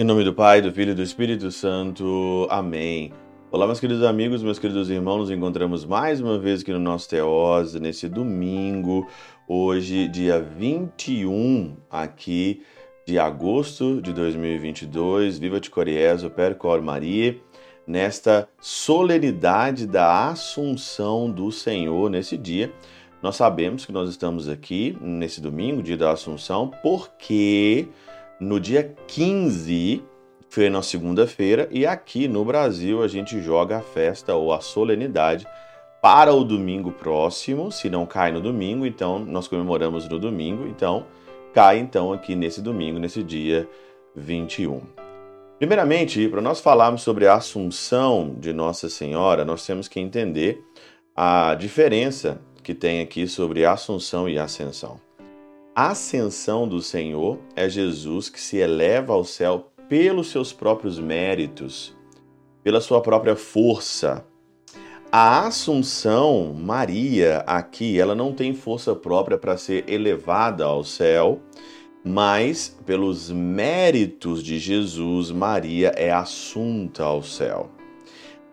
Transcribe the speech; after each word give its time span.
Em 0.00 0.04
nome 0.04 0.22
do 0.22 0.32
Pai, 0.32 0.62
do 0.62 0.70
Filho 0.70 0.92
e 0.92 0.94
do 0.94 1.02
Espírito 1.02 1.50
Santo. 1.50 2.46
Amém. 2.48 3.12
Olá, 3.50 3.66
meus 3.66 3.80
queridos 3.80 4.04
amigos, 4.04 4.44
meus 4.44 4.56
queridos 4.56 4.88
irmãos, 4.90 5.18
nos 5.18 5.30
encontramos 5.32 5.84
mais 5.84 6.20
uma 6.20 6.38
vez 6.38 6.62
aqui 6.62 6.72
no 6.72 6.78
nosso 6.78 7.08
Teose, 7.08 7.80
nesse 7.80 8.08
domingo, 8.08 9.08
hoje, 9.48 10.06
dia 10.06 10.40
21, 10.40 11.76
aqui 11.90 12.62
de 13.04 13.18
agosto 13.18 14.00
de 14.00 14.12
2022. 14.12 15.36
Viva 15.36 15.58
de 15.58 15.68
Coriezo, 15.68 16.30
Percor 16.30 16.80
Maria, 16.80 17.36
nesta 17.88 18.46
solenidade 18.60 19.86
da 19.86 20.28
Assunção 20.28 21.30
do 21.30 21.50
Senhor, 21.50 22.10
nesse 22.10 22.36
dia. 22.36 22.70
Nós 23.22 23.34
sabemos 23.34 23.86
que 23.86 23.90
nós 23.90 24.10
estamos 24.10 24.46
aqui 24.46 24.94
nesse 25.00 25.40
domingo, 25.40 25.82
dia 25.82 25.96
da 25.96 26.12
Assunção, 26.12 26.70
porque 26.82 27.88
no 28.38 28.60
dia 28.60 28.94
15, 29.06 30.02
foi 30.50 30.68
na 30.68 30.82
segunda-feira, 30.82 31.66
e 31.70 31.86
aqui 31.86 32.28
no 32.28 32.44
Brasil 32.44 33.02
a 33.02 33.08
gente 33.08 33.40
joga 33.40 33.78
a 33.78 33.82
festa 33.82 34.34
ou 34.34 34.52
a 34.52 34.60
solenidade 34.60 35.46
para 36.02 36.32
o 36.32 36.44
domingo 36.44 36.92
próximo. 36.92 37.72
Se 37.72 37.88
não 37.88 38.04
cai 38.04 38.30
no 38.30 38.40
domingo, 38.40 38.84
então 38.84 39.18
nós 39.18 39.48
comemoramos 39.48 40.06
no 40.06 40.18
domingo, 40.18 40.66
então 40.68 41.06
cai 41.54 41.78
então 41.78 42.12
aqui 42.12 42.36
nesse 42.36 42.60
domingo, 42.60 42.98
nesse 42.98 43.22
dia 43.22 43.66
21. 44.14 45.07
Primeiramente, 45.58 46.28
para 46.28 46.40
nós 46.40 46.60
falarmos 46.60 47.02
sobre 47.02 47.26
a 47.26 47.34
Assunção 47.34 48.32
de 48.38 48.52
Nossa 48.52 48.88
Senhora, 48.88 49.44
nós 49.44 49.66
temos 49.66 49.88
que 49.88 49.98
entender 49.98 50.64
a 51.16 51.56
diferença 51.56 52.40
que 52.62 52.72
tem 52.72 53.00
aqui 53.00 53.26
sobre 53.26 53.64
Assunção 53.64 54.28
e 54.28 54.38
Ascensão. 54.38 55.00
A 55.74 55.90
ascensão 55.90 56.68
do 56.68 56.80
Senhor 56.80 57.40
é 57.56 57.68
Jesus 57.68 58.28
que 58.28 58.40
se 58.40 58.58
eleva 58.58 59.12
ao 59.12 59.24
céu 59.24 59.72
pelos 59.88 60.30
seus 60.30 60.52
próprios 60.52 61.00
méritos, 61.00 61.92
pela 62.62 62.80
sua 62.80 63.00
própria 63.00 63.34
força. 63.34 64.24
A 65.10 65.44
Assunção, 65.48 66.54
Maria, 66.56 67.38
aqui, 67.38 67.98
ela 67.98 68.14
não 68.14 68.32
tem 68.32 68.54
força 68.54 68.94
própria 68.94 69.36
para 69.36 69.56
ser 69.56 69.90
elevada 69.90 70.64
ao 70.64 70.84
céu, 70.84 71.40
mas 72.04 72.76
pelos 72.86 73.30
méritos 73.30 74.42
de 74.42 74.58
Jesus, 74.58 75.30
Maria 75.30 75.92
é 75.96 76.10
assunta 76.10 77.04
ao 77.04 77.22
céu. 77.22 77.70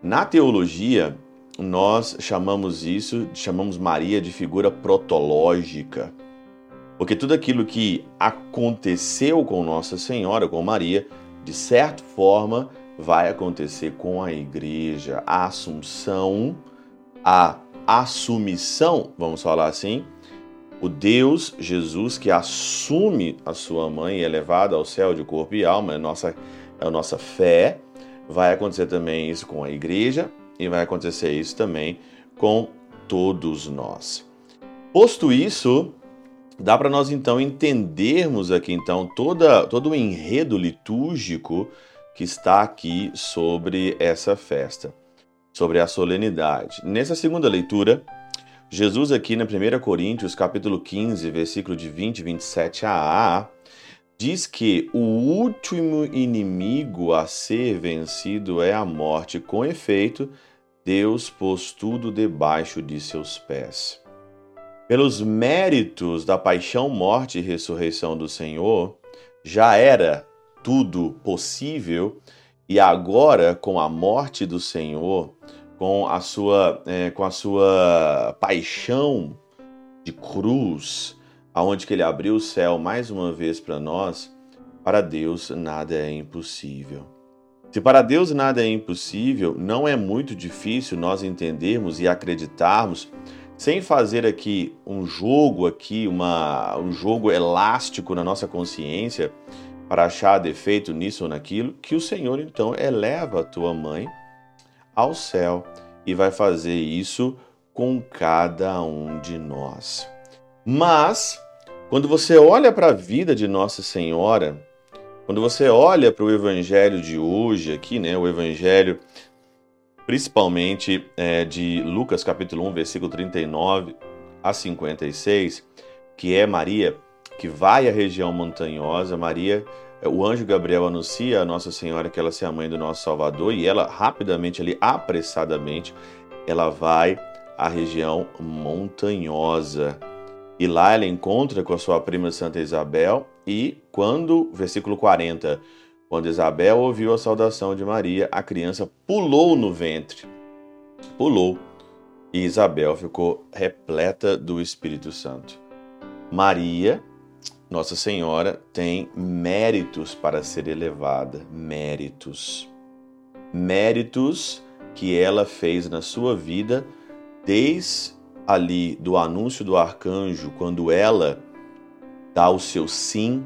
Na 0.02 0.24
teologia, 0.24 1.16
nós 1.58 2.16
chamamos 2.20 2.84
isso, 2.84 3.28
chamamos 3.32 3.78
Maria 3.78 4.20
de 4.20 4.30
figura 4.30 4.70
protológica. 4.70 6.12
Porque 6.98 7.14
tudo 7.14 7.34
aquilo 7.34 7.64
que 7.64 8.04
aconteceu 8.18 9.44
com 9.44 9.62
Nossa 9.64 9.98
Senhora, 9.98 10.48
com 10.48 10.62
Maria, 10.62 11.06
de 11.44 11.52
certa 11.52 12.02
forma 12.02 12.70
vai 12.98 13.28
acontecer 13.28 13.92
com 13.92 14.22
a 14.22 14.32
igreja. 14.32 15.22
A 15.26 15.46
assunção, 15.46 16.56
a 17.24 17.58
assumição, 17.86 19.12
vamos 19.16 19.42
falar 19.42 19.66
assim, 19.66 20.04
o 20.80 20.88
Deus 20.88 21.54
Jesus 21.58 22.18
que 22.18 22.30
assume 22.30 23.36
a 23.44 23.54
sua 23.54 23.88
mãe 23.88 24.18
e 24.18 24.24
é 24.24 24.28
levado 24.28 24.74
ao 24.74 24.84
céu 24.84 25.14
de 25.14 25.24
corpo 25.24 25.54
e 25.54 25.64
alma, 25.64 25.92
é 25.92 25.96
a 25.96 25.98
nossa, 25.98 26.34
é 26.80 26.86
a 26.86 26.90
nossa 26.90 27.18
fé. 27.18 27.78
Vai 28.28 28.52
acontecer 28.52 28.86
também 28.86 29.30
isso 29.30 29.46
com 29.46 29.62
a 29.62 29.70
igreja 29.70 30.30
e 30.58 30.68
vai 30.68 30.82
acontecer 30.82 31.30
isso 31.32 31.56
também 31.56 32.00
com 32.36 32.68
todos 33.08 33.68
nós. 33.68 34.26
Posto 34.92 35.32
isso, 35.32 35.94
Dá 36.58 36.76
para 36.78 36.88
nós 36.88 37.10
então 37.10 37.38
entendermos 37.38 38.50
aqui 38.50 38.72
então 38.72 39.06
toda, 39.06 39.66
todo 39.66 39.90
o 39.90 39.94
enredo 39.94 40.56
litúrgico 40.56 41.68
que 42.14 42.24
está 42.24 42.62
aqui 42.62 43.10
sobre 43.14 43.94
essa 44.00 44.34
festa, 44.36 44.94
sobre 45.52 45.80
a 45.80 45.86
solenidade. 45.86 46.80
Nessa 46.82 47.14
segunda 47.14 47.46
leitura, 47.46 48.02
Jesus 48.68 49.12
aqui 49.12 49.36
na 49.36 49.44
1 49.44 49.78
Coríntios, 49.78 50.34
capítulo 50.34 50.80
15, 50.80 51.30
versículo 51.30 51.76
de 51.76 51.88
20 51.88 52.18
e 52.18 52.22
27 52.24 52.86
a 52.86 53.48
diz 54.18 54.46
que 54.46 54.90
o 54.92 54.98
último 54.98 56.04
inimigo 56.06 57.12
a 57.12 57.26
ser 57.26 57.78
vencido 57.78 58.60
é 58.60 58.72
a 58.72 58.84
morte. 58.84 59.38
Com 59.38 59.64
efeito, 59.64 60.30
Deus 60.84 61.30
pôs 61.30 61.70
tudo 61.70 62.10
debaixo 62.10 62.82
de 62.82 63.00
seus 63.00 63.38
pés. 63.38 64.00
Pelos 64.88 65.20
méritos 65.20 66.24
da 66.24 66.36
paixão, 66.36 66.88
morte 66.88 67.38
e 67.38 67.42
ressurreição 67.42 68.16
do 68.16 68.28
Senhor, 68.28 68.96
já 69.44 69.76
era 69.76 70.26
tudo 70.62 71.20
possível 71.22 72.20
e 72.68 72.80
agora 72.80 73.54
com 73.54 73.78
a 73.78 73.88
morte 73.88 74.44
do 74.44 74.58
Senhor, 74.58 75.35
com 75.78 76.08
a 76.08 76.20
sua, 76.20 76.82
é, 76.86 77.10
com 77.10 77.24
a 77.24 77.30
sua 77.30 78.36
paixão 78.40 79.38
de 80.04 80.12
cruz, 80.12 81.16
aonde 81.52 81.86
que 81.86 81.92
ele 81.92 82.02
abriu 82.02 82.36
o 82.36 82.40
céu 82.40 82.78
mais 82.78 83.10
uma 83.10 83.32
vez 83.32 83.60
para 83.60 83.78
nós, 83.78 84.34
para 84.84 85.00
Deus 85.00 85.50
nada 85.50 85.94
é 85.94 86.12
impossível. 86.12 87.06
Se 87.72 87.80
para 87.80 88.00
Deus 88.00 88.30
nada 88.30 88.62
é 88.62 88.68
impossível, 88.68 89.54
não 89.58 89.86
é 89.86 89.96
muito 89.96 90.34
difícil 90.34 90.96
nós 90.96 91.22
entendermos 91.22 92.00
e 92.00 92.08
acreditarmos 92.08 93.10
sem 93.56 93.80
fazer 93.80 94.24
aqui 94.24 94.74
um 94.86 95.06
jogo 95.06 95.66
aqui, 95.66 96.06
uma, 96.06 96.78
um 96.78 96.92
jogo 96.92 97.30
elástico 97.32 98.14
na 98.14 98.22
nossa 98.22 98.46
consciência 98.46 99.32
para 99.88 100.04
achar 100.04 100.38
defeito 100.38 100.92
nisso 100.92 101.24
ou 101.24 101.30
naquilo, 101.30 101.72
que 101.74 101.94
o 101.94 102.00
Senhor 102.00 102.40
então 102.40 102.74
eleva 102.74 103.40
a 103.40 103.44
tua 103.44 103.72
mãe 103.72 104.06
ao 104.96 105.14
céu 105.14 105.64
e 106.06 106.14
vai 106.14 106.30
fazer 106.30 106.74
isso 106.74 107.36
com 107.74 108.00
cada 108.00 108.82
um 108.82 109.20
de 109.20 109.36
nós. 109.36 110.08
Mas 110.64 111.38
quando 111.90 112.08
você 112.08 112.38
olha 112.38 112.72
para 112.72 112.88
a 112.88 112.92
vida 112.92 113.34
de 113.34 113.46
Nossa 113.46 113.82
Senhora, 113.82 114.60
quando 115.26 115.40
você 115.40 115.68
olha 115.68 116.10
para 116.10 116.24
o 116.24 116.30
evangelho 116.30 117.02
de 117.02 117.18
hoje 117.18 117.74
aqui, 117.74 117.98
né, 117.98 118.16
o 118.16 118.26
evangelho 118.26 118.98
principalmente 120.06 121.04
é, 121.16 121.44
de 121.44 121.82
Lucas 121.82 122.24
capítulo 122.24 122.66
1, 122.68 122.72
versículo 122.72 123.10
39 123.10 123.94
a 124.42 124.52
56, 124.52 125.62
que 126.16 126.34
é 126.34 126.46
Maria 126.46 126.96
que 127.38 127.48
vai 127.48 127.88
à 127.88 127.92
região 127.92 128.32
montanhosa. 128.32 129.16
Maria, 129.16 129.64
o 130.04 130.24
anjo 130.24 130.44
Gabriel 130.44 130.86
anuncia 130.86 131.40
a 131.40 131.44
Nossa 131.44 131.72
Senhora 131.72 132.10
que 132.10 132.20
ela 132.20 132.30
é 132.30 132.44
a 132.44 132.52
mãe 132.52 132.68
do 132.68 132.76
nosso 132.76 133.02
Salvador 133.02 133.52
e 133.54 133.66
ela 133.66 133.86
rapidamente 133.86 134.60
ali, 134.60 134.76
apressadamente, 134.80 135.94
ela 136.46 136.68
vai 136.68 137.18
à 137.56 137.68
região 137.68 138.26
montanhosa. 138.38 139.98
E 140.58 140.66
lá 140.66 140.92
ela 140.92 141.06
encontra 141.06 141.62
com 141.62 141.72
a 141.72 141.78
sua 141.78 142.00
prima 142.00 142.30
Santa 142.30 142.58
Isabel 142.60 143.26
e 143.46 143.78
quando, 143.90 144.50
versículo 144.52 144.96
40, 144.96 145.60
quando 146.08 146.28
Isabel 146.28 146.78
ouviu 146.78 147.12
a 147.12 147.18
saudação 147.18 147.74
de 147.74 147.84
Maria, 147.84 148.28
a 148.30 148.42
criança 148.42 148.90
pulou 149.06 149.56
no 149.56 149.72
ventre. 149.72 150.26
Pulou. 151.18 151.58
E 152.32 152.44
Isabel 152.44 152.94
ficou 152.96 153.44
repleta 153.52 154.36
do 154.36 154.60
Espírito 154.60 155.10
Santo. 155.10 155.58
Maria, 156.30 157.02
Nossa 157.68 157.96
Senhora, 157.96 158.62
tem 158.72 159.08
méritos 159.16 160.14
para 160.14 160.42
ser 160.42 160.68
elevada. 160.68 161.46
Méritos. 161.50 162.68
Méritos 163.52 164.62
que 164.94 165.18
ela 165.18 165.44
fez 165.44 165.88
na 165.88 166.00
sua 166.00 166.36
vida 166.36 166.86
desde 167.44 168.14
ali 168.46 168.96
do 168.96 169.16
anúncio 169.16 169.64
do 169.64 169.76
arcanjo, 169.76 170.52
quando 170.56 170.90
ela 170.90 171.42
dá 172.32 172.48
o 172.48 172.58
seu 172.60 172.86
sim 172.86 173.44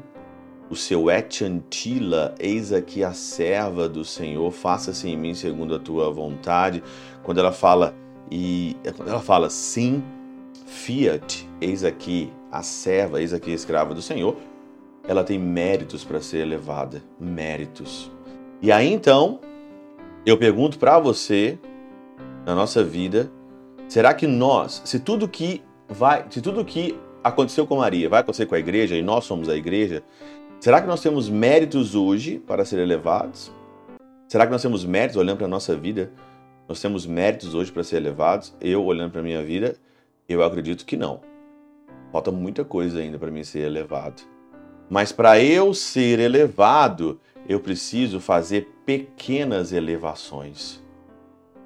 o 0.71 0.75
seu 0.75 1.11
et 1.11 1.43
antila, 1.43 2.33
eis 2.39 2.71
aqui 2.71 3.03
a 3.03 3.11
serva 3.11 3.89
do 3.89 4.05
Senhor, 4.05 4.49
faça-se 4.51 5.09
em 5.09 5.17
mim 5.17 5.33
segundo 5.33 5.75
a 5.75 5.79
tua 5.79 6.09
vontade. 6.09 6.81
Quando 7.23 7.39
ela 7.39 7.51
fala 7.51 7.93
e 8.31 8.77
quando 8.95 9.09
ela 9.09 9.19
fala 9.19 9.49
sim, 9.49 10.01
fiat, 10.71 11.47
eis 11.59 11.83
aqui 11.83 12.31
a 12.51 12.63
serva, 12.63 13.21
eis 13.21 13.33
aqui 13.33 13.51
a 13.51 13.55
escrava 13.55 13.93
do 13.93 14.01
Senhor, 14.01 14.35
ela 15.07 15.23
tem 15.23 15.37
méritos 15.37 16.03
para 16.03 16.21
ser 16.21 16.39
elevada, 16.39 17.01
méritos. 17.19 18.11
E 18.61 18.71
aí 18.71 18.91
então, 18.91 19.39
eu 20.25 20.37
pergunto 20.37 20.77
para 20.79 20.99
você, 20.99 21.57
na 22.45 22.55
nossa 22.55 22.83
vida, 22.83 23.31
será 23.87 24.13
que 24.13 24.27
nós, 24.27 24.81
se 24.85 24.99
tudo 24.99 25.27
que 25.27 25.63
vai, 25.87 26.25
se 26.29 26.41
tudo 26.41 26.63
que 26.63 26.97
aconteceu 27.23 27.67
com 27.67 27.77
Maria 27.77 28.09
vai 28.09 28.21
acontecer 28.21 28.45
com 28.45 28.55
a 28.55 28.59
igreja 28.59 28.95
e 28.95 29.01
nós 29.01 29.25
somos 29.25 29.49
a 29.49 29.55
igreja, 29.55 30.03
Será 30.61 30.79
que 30.79 30.85
nós 30.85 31.01
temos 31.01 31.27
méritos 31.27 31.95
hoje 31.95 32.37
para 32.37 32.63
ser 32.63 32.77
elevados? 32.77 33.51
Será 34.27 34.45
que 34.45 34.51
nós 34.51 34.61
temos 34.61 34.85
méritos 34.85 35.17
olhando 35.17 35.37
para 35.37 35.47
a 35.47 35.49
nossa 35.49 35.75
vida? 35.75 36.11
Nós 36.69 36.79
temos 36.79 37.03
méritos 37.07 37.55
hoje 37.55 37.71
para 37.71 37.83
ser 37.83 37.95
elevados? 37.95 38.53
Eu, 38.61 38.85
olhando 38.85 39.09
para 39.09 39.21
a 39.21 39.23
minha 39.23 39.41
vida, 39.41 39.75
Eu 40.31 40.43
acredito 40.43 40.85
que 40.85 40.97
não. 40.97 41.21
Falta 42.11 42.31
muita 42.31 42.63
coisa 42.65 42.99
ainda 42.99 43.17
para 43.17 43.31
mim 43.31 43.43
ser 43.43 43.59
elevado. 43.59 44.23
Mas 44.89 45.11
para 45.11 45.41
eu 45.41 45.73
ser 45.73 46.19
elevado, 46.19 47.19
eu 47.47 47.59
preciso 47.59 48.19
fazer 48.19 48.67
pequenas 48.85 49.71
elevações. 49.71 50.81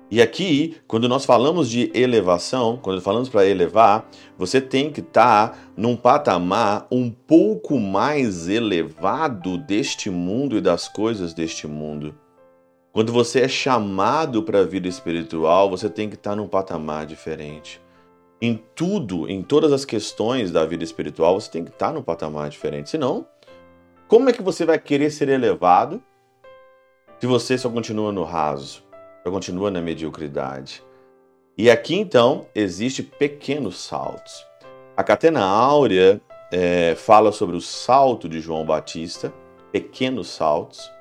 E 0.10 0.22
aqui, 0.22 0.78
quando 0.88 1.10
nós 1.10 1.26
falamos 1.26 1.68
de 1.68 1.92
elevação, 1.96 2.78
quando 2.80 3.02
falamos 3.02 3.28
para 3.28 3.48
elevar, 3.48 4.08
você 4.38 4.62
tem 4.62 4.92
que 4.92 5.00
estar 5.00 5.50
tá 5.50 5.58
num 5.76 5.96
patamar 5.96 6.86
um 6.92 7.10
pouco 7.10 7.80
mais 7.80 8.48
elevado 8.48 9.58
deste 9.58 10.12
mundo 10.12 10.58
e 10.58 10.62
das 10.62 10.88
coisas 10.88 11.34
deste 11.34 11.66
mundo. 11.66 12.14
Quando 12.94 13.12
você 13.12 13.42
é 13.42 13.48
chamado 13.48 14.44
para 14.44 14.60
a 14.60 14.64
vida 14.64 14.88
espiritual, 14.88 15.70
você 15.70 15.90
tem 15.90 16.08
que 16.08 16.16
estar 16.16 16.30
tá 16.30 16.36
num 16.36 16.48
patamar 16.48 17.08
diferente. 17.08 17.82
Em 18.46 18.64
tudo, 18.76 19.28
em 19.28 19.42
todas 19.42 19.72
as 19.72 19.84
questões 19.84 20.52
da 20.52 20.64
vida 20.68 20.84
espiritual, 20.84 21.42
você 21.42 21.50
tem 21.50 21.64
que 21.64 21.72
estar 21.72 21.88
tá 21.88 21.94
num 21.94 22.04
patamar 22.04 22.48
diferente. 22.48 22.92
Senão, 22.92 23.26
como 24.08 24.30
é 24.30 24.34
que 24.34 24.44
você 24.44 24.64
vai 24.64 24.78
querer 24.78 25.10
ser 25.10 25.30
elevado 25.30 26.00
se 27.20 27.26
você 27.26 27.58
só 27.58 27.72
continua 27.72 28.12
no 28.12 28.24
raso? 28.24 28.86
continua 29.32 29.72
na 29.72 29.82
mediocridade. 29.82 30.84
E 31.58 31.72
aqui 31.72 31.96
então 31.96 32.46
existe 32.54 33.02
pequenos 33.02 33.80
saltos. 33.80 34.46
A 34.96 35.04
Catena 35.04 35.44
Áurea 35.44 36.22
é, 36.52 36.94
fala 36.94 37.32
sobre 37.32 37.56
o 37.56 37.62
salto 37.62 38.30
de 38.30 38.40
João 38.40 38.64
Batista, 38.64 39.34
pequenos 39.72 40.28
saltos, 40.28 40.92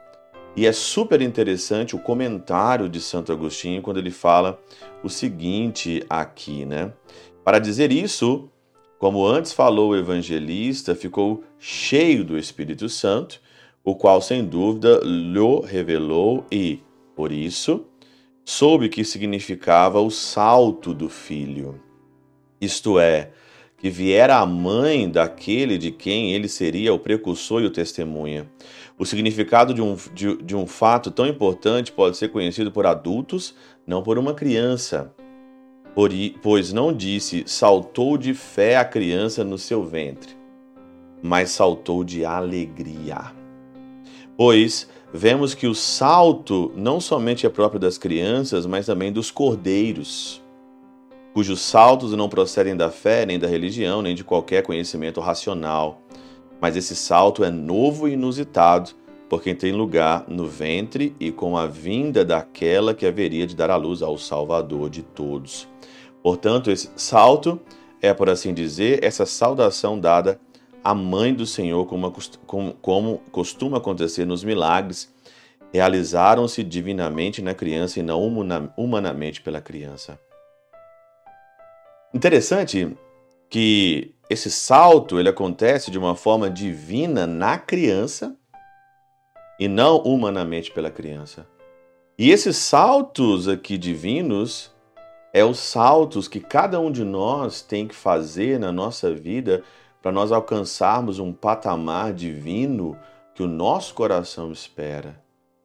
e 0.57 0.67
é 0.67 0.73
super 0.73 1.21
interessante 1.21 1.97
o 1.97 1.99
comentário 1.99 2.89
de 2.89 3.01
Santo 3.01 3.33
Agostinho 3.33 3.83
quando 3.83 3.99
ele 3.99 4.13
fala 4.13 4.59
o 5.03 5.09
seguinte 5.09 6.05
aqui, 6.09 6.65
né? 6.65 6.93
Para 7.45 7.59
dizer 7.59 7.93
isso, 7.93 8.49
como 8.99 9.27
antes 9.27 9.53
falou 9.53 9.91
o 9.91 9.97
evangelista, 9.97 10.95
ficou 10.95 11.45
cheio 11.59 12.25
do 12.25 12.39
Espírito 12.39 12.89
Santo, 12.89 13.41
o 13.85 13.95
qual 13.95 14.23
sem 14.23 14.43
dúvida 14.43 15.01
lhe 15.05 15.67
revelou 15.67 16.47
e, 16.51 16.81
por 17.15 17.31
isso, 17.31 17.85
soube 18.45 18.89
que 18.89 19.05
significava 19.05 20.01
o 20.01 20.11
salto 20.11 20.95
do 20.95 21.11
filho, 21.11 21.81
isto 22.59 22.99
é, 22.99 23.31
que 23.77 23.91
viera 23.91 24.37
a 24.39 24.47
mãe 24.47 25.11
daquele 25.11 25.77
de 25.77 25.91
quem 25.91 26.33
ele 26.33 26.49
seria 26.49 26.95
o 26.95 26.99
precursor 26.99 27.61
e 27.61 27.67
o 27.67 27.71
testemunha. 27.71 28.51
O 28.99 29.05
significado 29.05 29.75
de 29.75 29.83
um, 29.83 29.97
de, 30.15 30.37
de 30.43 30.57
um 30.57 30.67
fato 30.67 31.11
tão 31.11 31.27
importante 31.27 31.93
pode 31.93 32.17
ser 32.17 32.29
conhecido 32.29 32.73
por 32.73 32.87
adultos, 32.87 33.55
não 33.87 34.03
por 34.03 34.17
uma 34.17 34.33
criança. 34.33 35.13
Pois 36.43 36.73
não 36.73 36.93
disse 36.93 37.45
saltou 37.47 38.19
de 38.19 38.35
fé 38.35 38.77
a 38.77 38.85
criança 38.85 39.45
no 39.45 39.57
seu 39.57 39.85
ventre, 39.85 40.37
mas 41.23 41.51
saltou 41.51 42.03
de 42.03 42.25
alegria. 42.25 43.33
Pois 44.37 44.89
vemos 45.13 45.55
que 45.55 45.69
o 45.69 45.75
salto 45.75 46.73
não 46.75 47.01
somente 47.01 47.47
é 47.47 47.49
próprio 47.49 47.79
das 47.79 47.97
crianças, 47.97 48.67
mas 48.67 48.87
também 48.87 49.13
dos 49.13 49.31
cordeiros, 49.31 50.43
cujos 51.33 51.61
saltos 51.61 52.13
não 52.13 52.29
procedem 52.29 52.77
da 52.77 52.91
fé, 52.91 53.25
nem 53.25 53.39
da 53.39 53.47
religião, 53.47 54.03
nem 54.03 54.17
de 54.17 54.25
qualquer 54.25 54.65
conhecimento 54.65 55.21
racional. 55.21 56.01
Mas 56.61 56.77
esse 56.77 56.97
salto 56.97 57.45
é 57.45 57.51
novo 57.51 58.09
e 58.09 58.15
inusitado, 58.15 58.91
porque 59.29 59.55
tem 59.55 59.73
lugar 59.73 60.25
no 60.29 60.47
ventre 60.47 61.15
e 61.19 61.33
com 61.33 61.57
a 61.57 61.67
vinda 61.67 62.25
daquela 62.25 62.95
que 62.95 63.07
haveria 63.07 63.47
de 63.47 63.57
dar 63.57 63.71
a 63.71 63.77
luz 63.77 64.03
ao 64.03 64.19
Salvador 64.19 64.91
de 64.91 65.03
todos. 65.03 65.69
Portanto, 66.23 66.71
esse 66.71 66.91
salto 66.97 67.61
é, 68.05 68.13
por 68.13 68.29
assim 68.29 68.53
dizer, 68.53 69.03
essa 69.03 69.25
saudação 69.25 69.99
dada 69.99 70.39
a 70.83 70.95
mãe 70.95 71.33
do 71.33 71.47
Senhor, 71.47 71.87
como 71.87 73.19
costuma 73.33 73.79
acontecer 73.79 74.27
nos 74.27 74.45
milagres, 74.45 75.11
realizaram-se 75.73 76.63
divinamente 76.63 77.41
na 77.41 77.55
criança 77.55 77.99
e 77.99 78.03
não 78.03 78.23
humanamente 78.77 79.41
pela 79.41 79.63
criança. 79.63 80.21
Interessante 82.13 82.95
que 83.49 84.15
esse 84.29 84.51
salto 84.51 85.19
ele 85.19 85.31
acontece 85.31 85.91
de 85.91 85.99
uma 85.99 86.15
forma 86.15 86.51
divina 86.51 87.27
na 87.27 87.57
criança 87.57 88.37
e 89.59 89.69
não 89.69 89.99
humanamente 89.99 90.71
pela 90.71 90.91
criança. 90.91 91.47
E 92.19 92.31
esses 92.31 92.57
saltos 92.57 93.49
aqui 93.49 93.77
divinos 93.77 94.73
é 95.33 95.45
os 95.45 95.59
saltos 95.59 96.29
que 96.29 96.39
cada 96.39 96.79
um 96.79 96.93
de 96.93 97.03
nós 97.03 97.61
tem 97.61 97.89
que 97.89 97.95
fazer 97.95 98.59
na 98.59 98.71
nossa 98.71 99.13
vida 99.13 99.63
para 100.01 100.13
nós 100.13 100.31
alcançarmos 100.31 101.19
um 101.19 101.33
patamar 101.33 102.13
divino 102.13 102.97
que 103.35 103.43
o 103.43 103.49
nosso 103.49 103.95
coração 103.95 104.53
espera. 104.53 105.21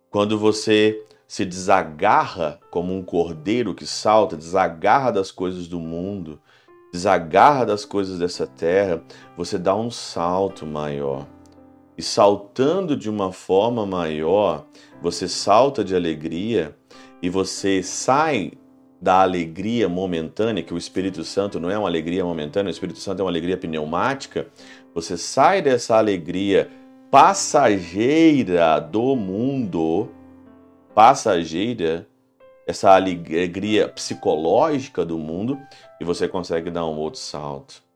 Quando 0.10 0.40
você 0.40 1.06
se 1.28 1.46
desagarra 1.46 2.60
como 2.72 2.96
um 2.96 3.04
cordeiro 3.04 3.76
que 3.76 3.86
salta, 3.86 4.36
desagarra 4.36 5.12
das 5.12 5.30
coisas 5.30 5.68
do 5.68 5.80
mundo, 5.80 6.42
desagarra 6.92 7.64
das 7.64 7.86
coisas 7.86 8.18
dessa 8.18 8.48
terra, 8.48 9.04
você 9.38 9.60
dá 9.60 9.76
um 9.76 9.92
salto 9.92 10.66
maior. 10.66 11.28
E 12.00 12.02
saltando 12.02 12.96
de 12.96 13.10
uma 13.10 13.34
forma 13.34 13.86
maior, 13.86 14.66
você 15.02 15.28
salta 15.28 15.84
de 15.84 15.94
alegria 15.94 16.74
e 17.22 17.30
você 17.30 17.84
sai 17.84 18.54
da 19.02 19.22
alegria 19.22 19.90
momentânea, 19.90 20.64
que 20.64 20.74
o 20.74 20.78
Espírito 20.78 21.26
Santo 21.26 21.60
não 21.60 21.70
é 21.70 21.78
uma 21.78 21.90
alegria 21.90 22.24
momentânea, 22.24 22.70
o 22.70 22.72
Espírito 22.72 23.00
Santo 23.00 23.20
é 23.20 23.24
uma 23.26 23.30
alegria 23.30 23.58
pneumática, 23.58 24.48
você 24.96 25.18
sai 25.18 25.62
dessa 25.62 25.98
alegria 25.98 26.70
passageira 27.12 28.80
do 28.80 29.14
mundo, 29.18 30.10
passageira, 30.96 32.08
essa 32.66 32.96
alegria 32.96 33.90
psicológica 33.90 35.04
do 35.04 35.18
mundo, 35.18 35.60
e 36.00 36.06
você 36.06 36.30
consegue 36.30 36.72
dar 36.72 36.86
um 36.86 36.98
outro 36.98 37.20
salto. 37.20 37.89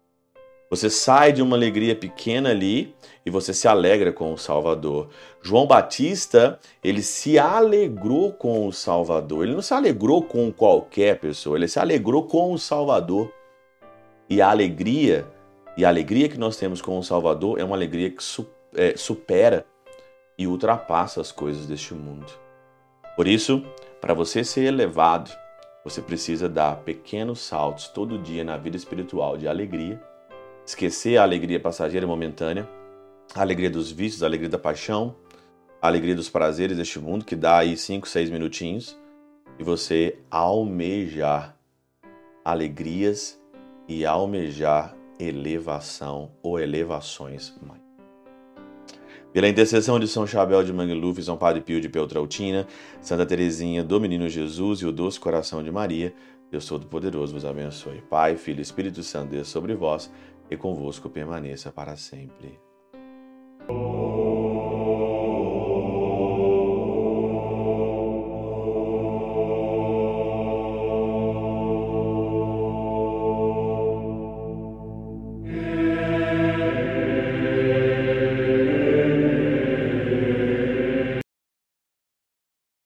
Você 0.73 0.89
sai 0.89 1.31
de 1.31 1.39
uma 1.39 1.55
alegria 1.55 1.95
pequena 1.95 2.49
ali 2.49 2.95
e 3.23 3.29
você 3.29 3.53
se 3.53 3.67
alegra 3.67 4.11
com 4.11 4.33
o 4.33 4.37
Salvador. 4.39 5.07
João 5.39 5.67
Batista, 5.67 6.59
ele 6.83 7.03
se 7.03 7.37
alegrou 7.37 8.33
com 8.33 8.65
o 8.65 8.73
Salvador. 8.73 9.43
Ele 9.43 9.53
não 9.53 9.61
se 9.61 9.71
alegrou 9.71 10.23
com 10.23 10.51
qualquer 10.51 11.19
pessoa, 11.19 11.57
ele 11.57 11.67
se 11.67 11.77
alegrou 11.77 12.23
com 12.23 12.51
o 12.51 12.57
Salvador. 12.57 13.31
E 14.27 14.41
a 14.41 14.49
alegria, 14.49 15.27
e 15.77 15.85
a 15.85 15.89
alegria 15.89 16.27
que 16.27 16.39
nós 16.39 16.57
temos 16.57 16.81
com 16.81 16.97
o 16.97 17.03
Salvador 17.03 17.59
é 17.59 17.63
uma 17.63 17.75
alegria 17.75 18.09
que 18.09 18.23
é, 18.75 18.97
supera 18.97 19.67
e 20.35 20.47
ultrapassa 20.47 21.21
as 21.21 21.31
coisas 21.31 21.67
deste 21.67 21.93
mundo. 21.93 22.25
Por 23.15 23.27
isso, 23.27 23.63
para 24.01 24.15
você 24.15 24.43
ser 24.43 24.63
elevado, 24.63 25.29
você 25.85 26.01
precisa 26.01 26.49
dar 26.49 26.77
pequenos 26.77 27.41
saltos 27.41 27.89
todo 27.89 28.17
dia 28.17 28.43
na 28.43 28.57
vida 28.57 28.75
espiritual 28.75 29.37
de 29.37 29.47
alegria 29.47 30.01
esquecer 30.65 31.17
a 31.17 31.23
alegria 31.23 31.59
passageira 31.59 32.05
e 32.05 32.09
momentânea, 32.09 32.69
a 33.35 33.41
alegria 33.41 33.69
dos 33.69 33.91
vícios, 33.91 34.23
a 34.23 34.25
alegria 34.25 34.49
da 34.49 34.57
paixão, 34.57 35.15
a 35.81 35.87
alegria 35.87 36.15
dos 36.15 36.29
prazeres 36.29 36.77
deste 36.77 36.99
mundo, 36.99 37.25
que 37.25 37.35
dá 37.35 37.57
aí 37.57 37.75
5, 37.75 38.07
6 38.07 38.29
minutinhos, 38.29 38.97
e 39.59 39.63
você 39.63 40.17
almejar 40.31 41.57
alegrias 42.43 43.39
e 43.87 44.05
almejar 44.05 44.95
elevação 45.19 46.31
ou 46.41 46.59
elevações 46.59 47.53
Pela 49.31 49.47
intercessão 49.47 49.99
de 49.99 50.07
São 50.07 50.25
Chabel 50.25 50.63
de 50.63 50.73
Mangluf, 50.73 51.21
São 51.21 51.37
Padre 51.37 51.61
Pio 51.61 51.79
de 51.79 51.89
Peltrautina, 51.89 52.67
Santa 53.01 53.25
Teresinha 53.25 53.83
do 53.83 53.99
Menino 53.99 54.29
Jesus 54.29 54.79
e 54.79 54.85
o 54.85 54.91
Doce 54.91 55.19
Coração 55.19 55.63
de 55.63 55.71
Maria, 55.71 56.13
Deus 56.51 56.67
Todo-Poderoso 56.67 57.33
vos 57.33 57.45
abençoe. 57.45 58.01
Pai, 58.09 58.37
Filho 58.37 58.59
e 58.59 58.61
Espírito 58.61 59.01
Santo, 59.01 59.31
Deus 59.31 59.47
sobre 59.47 59.73
vós 59.73 60.11
e 60.49 60.57
convosco 60.57 61.09
permaneça 61.09 61.71
para 61.71 61.95
sempre. 61.95 62.59